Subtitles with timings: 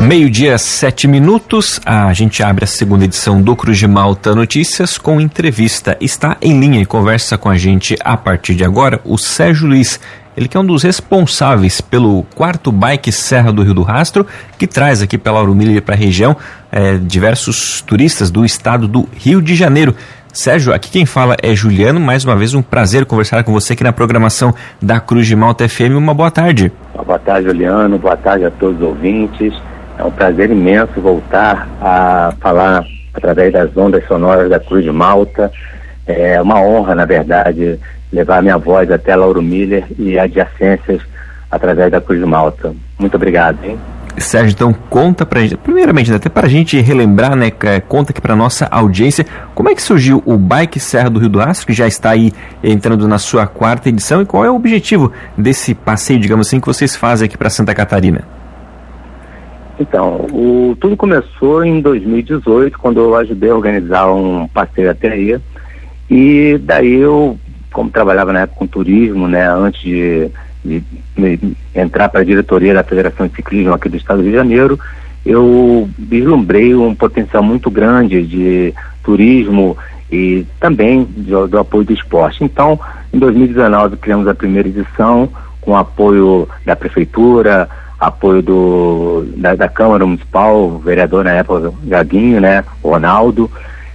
[0.00, 1.80] Meio-dia, sete minutos.
[1.84, 5.96] A gente abre a segunda edição do Cruz de Malta Notícias com entrevista.
[6.00, 10.00] Está em linha e conversa com a gente a partir de agora o Sérgio Luiz.
[10.36, 14.26] Ele que é um dos responsáveis pelo quarto bike Serra do Rio do Rastro,
[14.58, 16.36] que traz aqui pela Lauro Miller para a região
[16.72, 19.94] é, diversos turistas do estado do Rio de Janeiro.
[20.32, 22.00] Sérgio, aqui quem fala é Juliano.
[22.00, 25.68] Mais uma vez, um prazer conversar com você aqui na programação da Cruz de Malta
[25.68, 25.96] FM.
[25.96, 26.72] Uma boa tarde.
[27.06, 27.96] Boa tarde, Juliano.
[27.98, 29.54] Boa tarde a todos os ouvintes.
[29.98, 35.50] É um prazer imenso voltar a falar através das ondas sonoras da Cruz de Malta.
[36.06, 37.78] É uma honra, na verdade,
[38.12, 41.00] levar minha voz até Lauro Miller e adjacências
[41.50, 42.74] através da Cruz de Malta.
[42.98, 43.78] Muito obrigado, hein?
[44.16, 48.20] Sérgio, então conta pra gente, primeiramente, né, até pra gente relembrar, né, é, conta aqui
[48.20, 49.26] pra nossa audiência,
[49.56, 52.32] como é que surgiu o Bike Serra do Rio do Rastro, que já está aí
[52.62, 56.66] entrando na sua quarta edição, e qual é o objetivo desse passeio, digamos assim, que
[56.66, 58.22] vocês fazem aqui para Santa Catarina?
[59.78, 65.38] Então, o, tudo começou em 2018, quando eu ajudei a organizar um passeio até aí.
[66.08, 67.38] E daí eu,
[67.72, 70.30] como trabalhava na época com turismo, né, antes de,
[70.64, 70.82] de,
[71.16, 74.36] de entrar para a diretoria da Federação de Ciclismo aqui do Estado do Rio de
[74.36, 74.78] Janeiro,
[75.24, 79.76] eu vislumbrei um potencial muito grande de turismo
[80.12, 82.44] e também do, do apoio do esporte.
[82.44, 82.78] Então,
[83.12, 85.28] em 2019 criamos a primeira edição
[85.60, 87.68] com apoio da prefeitura,
[88.06, 93.50] apoio do, da, da, Câmara Municipal, o vereador na época, Gaguinho, né, Ronaldo,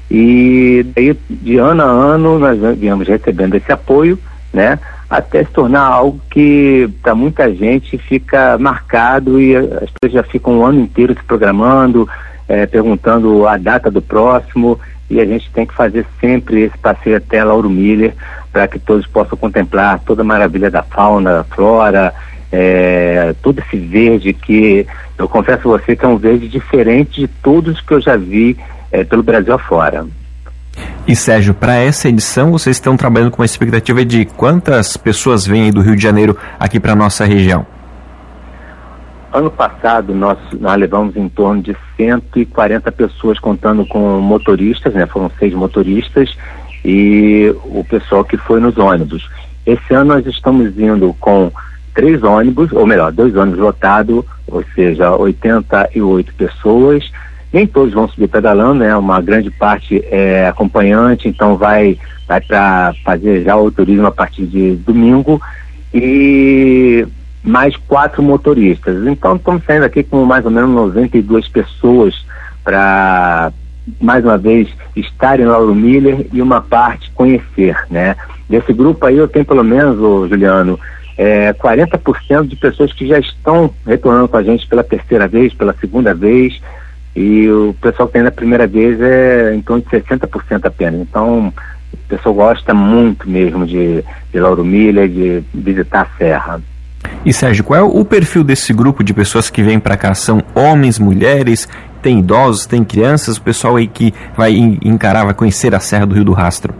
[0.09, 4.19] e daí de ano a ano nós viemos recebendo esse apoio,
[4.53, 10.23] né, até se tornar algo que para muita gente fica marcado e as pessoas já
[10.23, 12.07] ficam o ano inteiro se programando,
[12.47, 17.17] é, perguntando a data do próximo, e a gente tem que fazer sempre esse passeio
[17.17, 18.13] até Lauro Miller
[18.51, 22.13] para que todos possam contemplar toda a maravilha da fauna, da flora,
[22.51, 24.85] é, todo esse verde que
[25.17, 28.57] eu confesso a você que é um verde diferente de todos que eu já vi
[28.91, 30.05] é, pelo Brasil afora.
[31.07, 35.63] E Sérgio, para essa edição vocês estão trabalhando com uma expectativa de quantas pessoas vêm
[35.63, 37.65] aí do Rio de Janeiro aqui para nossa região?
[39.31, 45.05] Ano passado nós, nós levamos em torno de 140 pessoas contando com motoristas, né?
[45.05, 46.35] Foram seis motoristas
[46.83, 49.29] e o pessoal que foi nos ônibus.
[49.65, 51.51] Esse ano nós estamos indo com
[51.93, 57.11] três ônibus, ou melhor, dois ônibus lotados, ou seja, 88 pessoas.
[57.51, 58.95] Nem todos vão subir pedalando, né?
[58.95, 64.45] Uma grande parte é acompanhante, então vai, vai para fazer já o turismo a partir
[64.45, 65.41] de domingo.
[65.93, 67.07] E
[67.43, 69.05] mais quatro motoristas.
[69.07, 72.13] Então estamos saindo aqui com mais ou menos 92 pessoas
[72.63, 73.51] para
[73.99, 78.15] mais uma vez estar em Lauro Miller e uma parte conhecer, né?
[78.47, 80.79] Desse grupo aí eu tenho pelo menos, ô, Juliano,
[81.19, 85.75] é, 40% de pessoas que já estão retornando com a gente pela terceira vez, pela
[85.75, 86.61] segunda vez,
[87.13, 91.01] e o pessoal que tem na primeira vez é em torno de 60% apenas.
[91.01, 91.53] Então,
[91.91, 96.61] o pessoal gosta muito mesmo de, de Lauro Milha, de visitar a Serra.
[97.25, 100.13] E Sérgio, qual é o perfil desse grupo de pessoas que vêm para cá?
[100.13, 101.67] São homens, mulheres,
[102.01, 106.15] tem idosos, tem crianças, o pessoal aí que vai encarar, vai conhecer a Serra do
[106.15, 106.73] Rio do Rastro?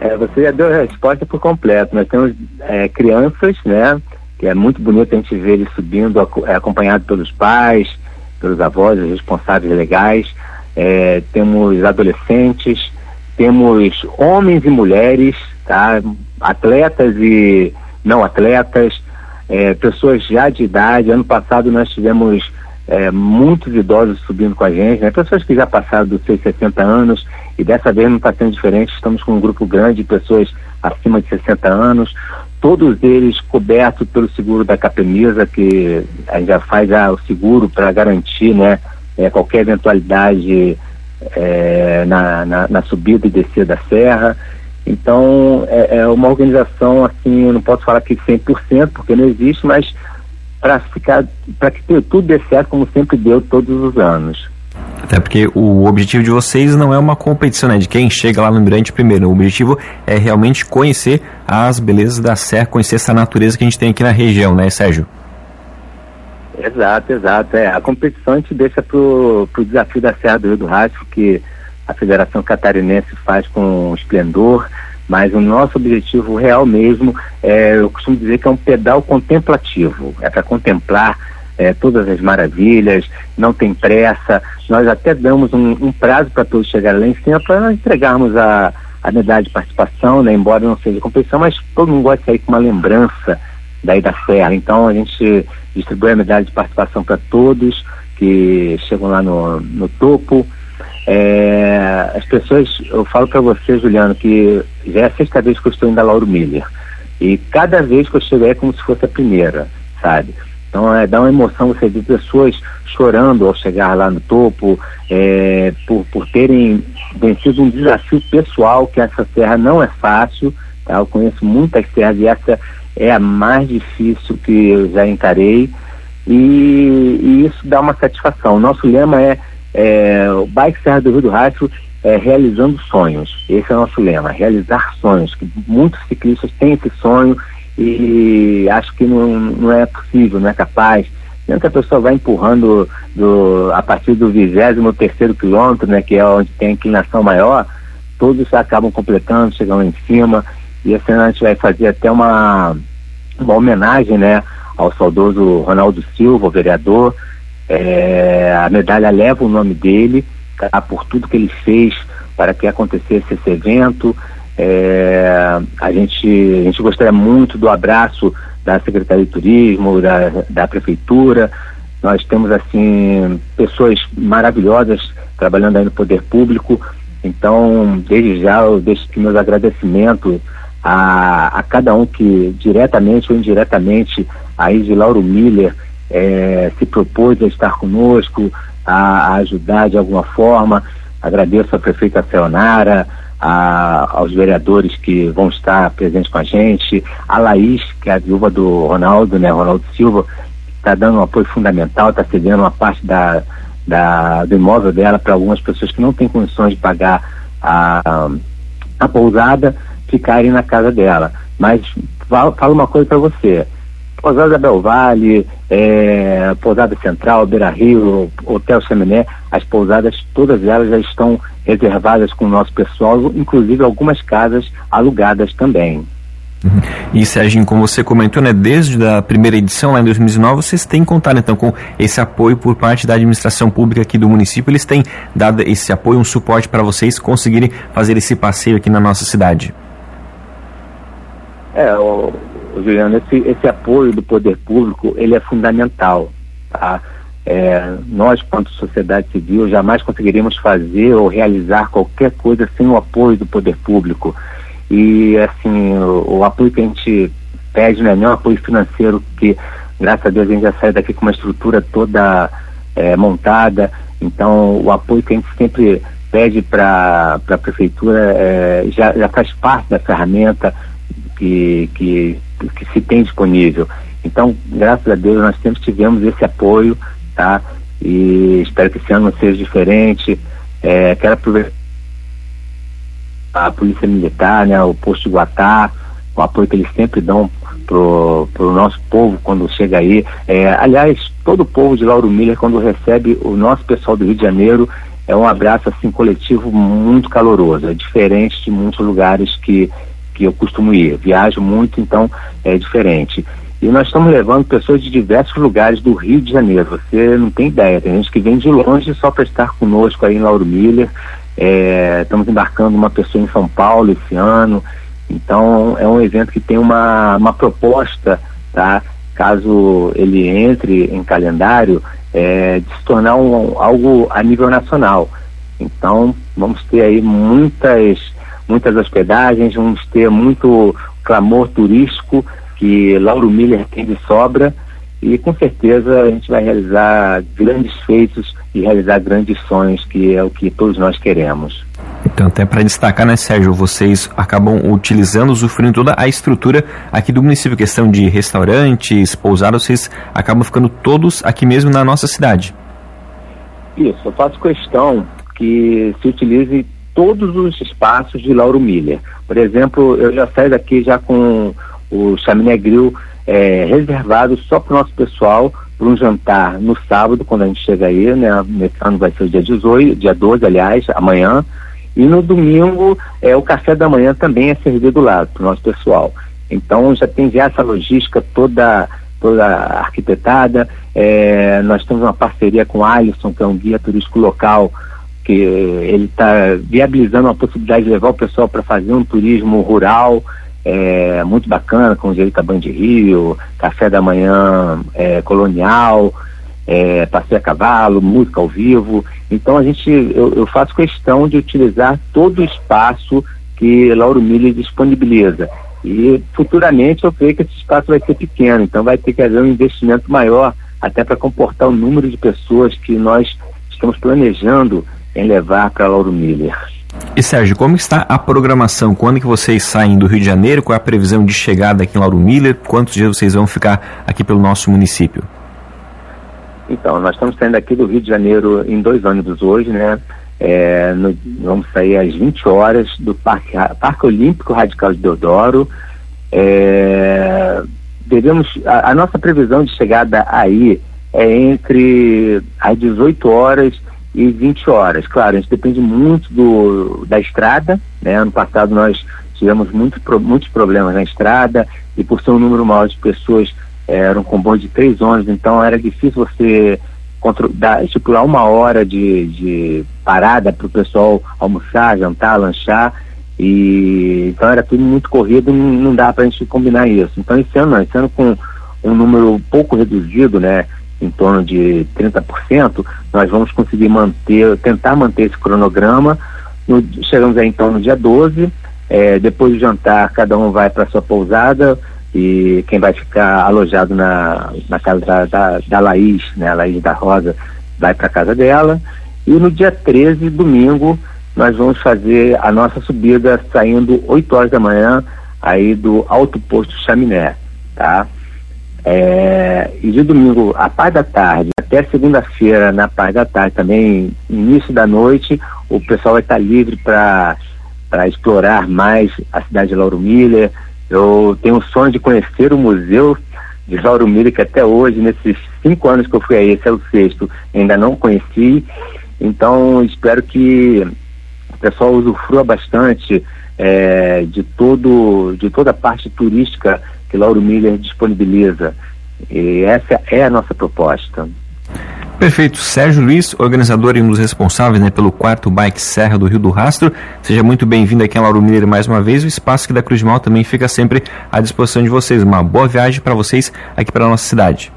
[0.00, 1.94] É, você já deu a resposta por completo.
[1.94, 4.00] Nós temos é, crianças, né?
[4.38, 7.98] Que é muito bonito a gente ver eles subindo, é, acompanhado pelos pais,
[8.40, 10.32] pelos avós, os responsáveis legais.
[10.76, 12.92] É, temos adolescentes,
[13.36, 16.00] temos homens e mulheres, tá?
[16.40, 19.02] Atletas e não atletas,
[19.48, 21.10] é, pessoas já de idade.
[21.10, 22.48] Ano passado nós tivemos
[22.88, 25.10] é, muitos idosos subindo com a gente, né?
[25.10, 27.26] pessoas que já passaram dos seus 60 anos
[27.58, 31.20] e dessa vez não está sendo diferente, estamos com um grupo grande de pessoas acima
[31.20, 32.14] de 60 anos,
[32.60, 37.68] todos eles cobertos pelo seguro da Capemisa, que a gente já faz já o seguro
[37.68, 38.78] para garantir né,
[39.18, 40.78] é, qualquer eventualidade
[41.32, 44.36] é, na, na, na, subida e descida da serra.
[44.86, 49.66] Então, é, é, uma organização, assim, eu não posso falar que 100%, porque não existe,
[49.66, 49.94] mas
[50.60, 51.24] para ficar,
[51.58, 54.48] para que tudo dê certo como sempre deu todos os anos.
[55.02, 57.78] Até porque o objetivo de vocês não é uma competição, né?
[57.78, 59.28] De quem chega lá no Mirante primeiro.
[59.28, 63.78] O objetivo é realmente conhecer as belezas da serra, conhecer essa natureza que a gente
[63.78, 65.06] tem aqui na região, né, Sérgio?
[66.58, 67.56] Exato, exato.
[67.56, 71.06] É, a competição a gente deixa pro, pro desafio da Serra do Rio do Rastro,
[71.06, 71.40] que
[71.86, 74.68] a Federação Catarinense faz com esplendor,
[75.08, 80.14] mas o nosso objetivo real mesmo, é, eu costumo dizer que é um pedal contemplativo,
[80.20, 81.16] é para contemplar
[81.56, 86.68] é, todas as maravilhas, não tem pressa, nós até damos um, um prazo para todos
[86.68, 88.72] chegarem lá em cima para entregarmos a,
[89.02, 92.38] a medalha de participação, né, embora não seja competição, mas todo mundo gosta de sair
[92.40, 93.40] com uma lembrança
[93.82, 94.54] daí da Serra.
[94.54, 97.84] Então a gente distribui a medalha de participação para todos
[98.16, 100.46] que chegam lá no, no topo.
[101.06, 105.68] É, as pessoas, eu falo para você, Juliano, que já é a sexta vez que
[105.68, 106.64] eu estou indo a Lauro Miller.
[107.20, 109.68] E cada vez que eu chego é como se fosse a primeira,
[110.00, 110.34] sabe?
[110.68, 114.78] Então é, dá uma emoção você ver pessoas chorando ao chegar lá no topo,
[115.10, 116.84] é, por, por terem
[117.16, 120.54] vencido um desafio pessoal, que essa serra não é fácil,
[120.84, 120.96] tá?
[120.98, 122.60] Eu conheço muitas serras e essa
[122.96, 125.70] é a mais difícil que eu já encarei
[126.26, 128.60] e, e isso dá uma satisfação.
[128.60, 129.38] Nosso lema é,
[129.74, 131.70] é o Bike Serra do Rio do Rastro
[132.02, 133.44] é, realizando sonhos.
[133.48, 135.34] Esse é o nosso lema, realizar sonhos.
[135.34, 137.36] Que muitos ciclistas têm esse sonho
[137.76, 141.06] e acho que não, não é possível, não é capaz.
[141.46, 146.16] Mesmo que a pessoa vai empurrando do, a partir do 23 terceiro quilômetro, né, que
[146.16, 147.66] é onde tem a inclinação maior,
[148.18, 150.44] todos acabam completando, chegando em cima.
[150.84, 152.76] E esse ano a gente vai fazer até uma,
[153.38, 154.42] uma homenagem né,
[154.76, 157.14] ao saudoso Ronaldo Silva, o vereador.
[157.68, 160.24] É, a medalha leva o nome dele,
[160.58, 161.94] tá, por tudo que ele fez
[162.36, 164.16] para que acontecesse esse evento.
[164.56, 168.32] É, a, gente, a gente gostaria muito do abraço
[168.64, 171.50] da Secretaria de Turismo, da, da Prefeitura.
[172.02, 176.80] Nós temos, assim, pessoas maravilhosas trabalhando aí no poder público.
[177.22, 180.40] Então, desde já, eu deixo aqui meus agradecimentos
[180.82, 184.26] a, a cada um que, diretamente ou indiretamente,
[184.56, 185.74] aí de Lauro Miller,
[186.10, 188.50] é, se propôs a estar conosco,
[188.84, 190.82] a, a, ajudar de alguma forma.
[191.20, 193.06] Agradeço a prefeita Seonara,
[193.40, 198.18] a, aos vereadores que vão estar presentes com a gente, a Laís, que é a
[198.18, 200.24] viúva do Ronaldo, né, Ronaldo Silva,
[200.76, 203.42] está dando um apoio fundamental, está cedendo uma parte da,
[203.86, 207.22] da, do imóvel dela para algumas pessoas que não têm condições de pagar
[207.60, 208.30] a,
[208.98, 209.76] a pousada
[210.08, 211.32] ficarem na casa dela.
[211.58, 211.82] Mas
[212.28, 213.66] falo uma coisa para você.
[214.20, 220.98] Pousada Bel Vale, é, Pousada Central, Beira Rio, Hotel Chaminé, as pousadas, todas elas já
[220.98, 226.04] estão reservadas com o nosso pessoal, inclusive algumas casas alugadas também.
[226.64, 226.80] Uhum.
[227.14, 231.04] E Serginho, como você comentou, né, desde a primeira edição, lá em 2019, vocês têm
[231.04, 234.70] contado então com esse apoio por parte da administração pública aqui do município.
[234.70, 235.04] Eles têm
[235.34, 239.72] dado esse apoio, um suporte para vocês conseguirem fazer esse passeio aqui na nossa cidade.
[241.74, 242.32] É, o
[242.82, 246.32] Juliano, esse, esse apoio do poder público, ele é fundamental,
[246.70, 247.00] tá?
[247.46, 253.38] É, nós, quanto sociedade civil, jamais conseguiríamos fazer ou realizar qualquer coisa sem o apoio
[253.38, 254.36] do poder público.
[254.90, 257.32] E, assim, o, o apoio que a gente
[257.72, 259.56] pede não é um apoio financeiro, que,
[259.98, 262.50] graças a Deus, a gente já sai daqui com uma estrutura toda
[262.94, 263.90] é, montada.
[264.20, 269.52] Então, o apoio que a gente sempre pede para a prefeitura é, já, já faz
[269.52, 270.74] parte da ferramenta
[271.38, 273.88] que, que, que se tem disponível.
[274.24, 276.96] Então, graças a Deus, nós sempre tivemos esse apoio
[277.38, 277.62] tá?
[278.02, 280.38] E espero que esse ano seja diferente.
[280.82, 281.72] É, quero aproveitar
[283.54, 285.90] a Polícia Militar, né, o posto de Guatá,
[286.34, 287.48] o apoio que eles sempre dão
[287.86, 290.24] pro, pro nosso povo quando chega aí.
[290.48, 294.34] É, aliás, todo o povo de Lauro Miller, quando recebe o nosso pessoal do Rio
[294.34, 294.88] de Janeiro,
[295.26, 299.90] é um abraço assim coletivo muito caloroso, é diferente de muitos lugares que,
[300.38, 301.16] que eu costumo ir.
[301.16, 302.30] Viajo muito, então
[302.64, 303.44] é diferente.
[303.82, 306.86] E nós estamos levando pessoas de diversos lugares do Rio de Janeiro.
[306.90, 310.36] Você não tem ideia, tem gente que vem de longe só para estar conosco aí
[310.36, 311.08] em Lauro Miller.
[311.56, 314.82] É, estamos embarcando uma pessoa em São Paulo esse ano.
[315.28, 318.40] Então é um evento que tem uma, uma proposta,
[318.72, 319.02] tá?
[319.34, 325.28] Caso ele entre em calendário, é, de se tornar um, algo a nível nacional.
[325.80, 328.32] Então vamos ter aí muitas,
[328.68, 330.94] muitas hospedagens, vamos ter muito
[331.24, 332.44] clamor turístico
[332.76, 334.74] que Lauro Miller tem de sobra
[335.20, 340.44] e com certeza a gente vai realizar grandes feitos e realizar grandes sonhos, que é
[340.44, 341.84] o que todos nós queremos.
[342.24, 347.42] Então, até para destacar, né, Sérgio, vocês acabam utilizando, usufruindo toda a estrutura aqui do
[347.42, 352.74] município, questão de restaurantes, pousadas, vocês acabam ficando todos aqui mesmo na nossa cidade.
[353.96, 356.86] Isso, eu faço questão que se utilize
[357.18, 359.18] todos os espaços de Lauro Miller.
[359.44, 361.74] Por exemplo, eu já saio daqui já com
[362.08, 363.12] o Chaminé Grill
[363.44, 367.84] é reservado só para o nosso pessoal para um jantar no sábado, quando a gente
[367.84, 368.50] chega aí, né?
[368.68, 371.64] Nesse ano vai ser o dia 18, dia 12, aliás, amanhã.
[372.14, 375.82] E no domingo, é, o café da manhã também é servido lá para o nosso
[375.82, 376.32] pessoal.
[376.70, 379.08] Então já tem já essa logística toda
[379.40, 380.88] toda arquitetada.
[381.12, 384.92] É, nós temos uma parceria com o Alisson, que é um guia turístico local,
[385.48, 390.44] que ele está viabilizando a possibilidade de levar o pessoal para fazer um turismo rural
[390.84, 396.34] é, muito bacana, com direito a Band Rio, café da manhã é, colonial,
[396.86, 399.24] é, passeio a cavalo, música ao vivo.
[399.50, 403.42] Então a gente, eu, eu faço questão de utilizar todo o espaço
[403.74, 405.70] que Lauro Miller disponibiliza.
[406.04, 409.62] E futuramente eu creio que esse espaço vai ser pequeno, então vai ter que haver
[409.62, 413.56] um investimento maior até para comportar o número de pessoas que nós
[413.90, 415.06] estamos planejando
[415.38, 416.76] em levar para Lauro Miller.
[417.36, 419.14] E Sérgio, como está a programação?
[419.14, 420.82] Quando que vocês saem do Rio de Janeiro?
[420.82, 422.74] Qual é a previsão de chegada aqui em Lauro Miller?
[422.74, 425.42] Quantos dias vocês vão ficar aqui pelo nosso município?
[426.88, 430.18] Então, nós estamos saindo aqui do Rio de Janeiro em dois ônibus hoje, né?
[430.58, 435.88] É, no, vamos sair às 20 horas do Parque, Parque Olímpico Radical de Deodoro.
[436.50, 437.80] É,
[438.26, 441.00] devemos, a, a, nossa previsão de chegada aí
[441.32, 444.07] é entre as 18 horas
[444.38, 445.26] e 20 horas.
[445.26, 448.00] Claro, gente depende muito do, da estrada.
[448.22, 448.36] Né?
[448.36, 453.08] Ano passado nós tivemos muito, muitos problemas na estrada e por ser um número maior
[453.08, 453.74] de pessoas,
[454.06, 457.00] era um comboio de três ônibus, então era difícil você
[457.74, 463.12] dar, estipular uma hora de, de parada para o pessoal almoçar, jantar, lanchar.
[463.58, 467.32] E então era tudo muito corrido, não, não dá para a gente combinar isso.
[467.36, 468.56] Então esse ano, esse ano com
[469.02, 470.86] um número pouco reduzido, né,
[471.20, 476.38] em torno de 30%, nós vamos conseguir manter, tentar manter esse cronograma.
[476.86, 478.72] No, chegamos aí então no dia 12,
[479.10, 481.98] é, depois do jantar, cada um vai para sua pousada
[482.34, 487.02] e quem vai ficar alojado na, na casa da, da, da Laís, né, a Laís
[487.02, 487.56] da Rosa,
[487.98, 489.00] vai para casa dela.
[489.46, 491.18] E no dia 13, domingo,
[491.56, 495.24] nós vamos fazer a nossa subida saindo 8 horas da manhã
[495.60, 497.56] aí do Alto Posto Chaminé,
[497.96, 498.26] tá?
[499.04, 504.30] É, e de domingo à parte da tarde até segunda-feira na parte da tarde também,
[504.48, 507.56] início da noite, o pessoal vai estar livre para
[508.28, 510.70] explorar mais a cidade de Lauro Miller.
[511.08, 513.38] Eu tenho o sonho de conhecer o museu
[513.86, 516.92] de Lauro Miller, que até hoje, nesses cinco anos que eu fui aí, esse é
[516.92, 518.84] o sexto, ainda não conheci.
[519.40, 521.06] Então, espero que
[521.72, 523.42] o pessoal usufrua bastante
[523.78, 528.94] é, de, todo, de toda a parte turística que Lauro Miller disponibiliza.
[529.50, 531.48] E essa é a nossa proposta.
[532.38, 532.78] Perfeito.
[532.78, 536.70] Sérgio Luiz, organizador e um dos responsáveis né, pelo quarto Bike Serra do Rio do
[536.70, 537.12] Rastro.
[537.42, 539.42] Seja muito bem-vindo aqui em Lauro Miller mais uma vez.
[539.42, 542.42] O espaço aqui da Cruz de Mal também fica sempre à disposição de vocês.
[542.42, 544.92] Uma boa viagem para vocês aqui para a nossa cidade.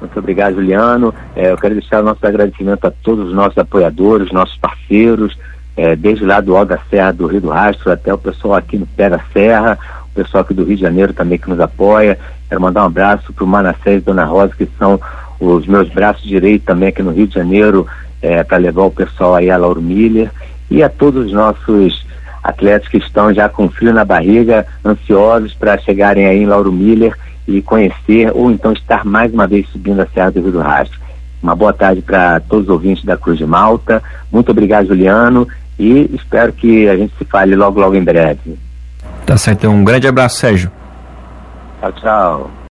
[0.00, 1.14] Muito obrigado, Juliano.
[1.36, 5.36] É, eu quero deixar o nosso agradecimento a todos os nossos apoiadores, nossos parceiros,
[5.76, 8.78] é, desde lá do Alto da Serra do Rio do Rastro até o pessoal aqui
[8.78, 9.78] no Pé da Serra,
[10.12, 12.18] o pessoal aqui do Rio de Janeiro também que nos apoia.
[12.48, 15.00] Quero mandar um abraço para o Manassés e Dona Rosa, que são
[15.38, 17.86] os meus braços direitos também aqui no Rio de Janeiro,
[18.20, 20.30] é, para levar o pessoal aí a Lauro Miller
[20.70, 22.06] e a todos os nossos
[22.42, 27.16] atletas que estão já com frio na barriga, ansiosos para chegarem aí em Lauro Miller
[27.46, 31.00] e conhecer ou então estar mais uma vez subindo a Serra do Rio do Rastro.
[31.42, 34.02] Uma boa tarde para todos os ouvintes da Cruz de Malta.
[34.30, 35.48] Muito obrigado, Juliano,
[35.78, 38.58] e espero que a gente se fale logo, logo em breve.
[39.30, 40.72] Tá certo, então um grande abraço, Sérgio.
[41.80, 42.50] Tchau, tchau.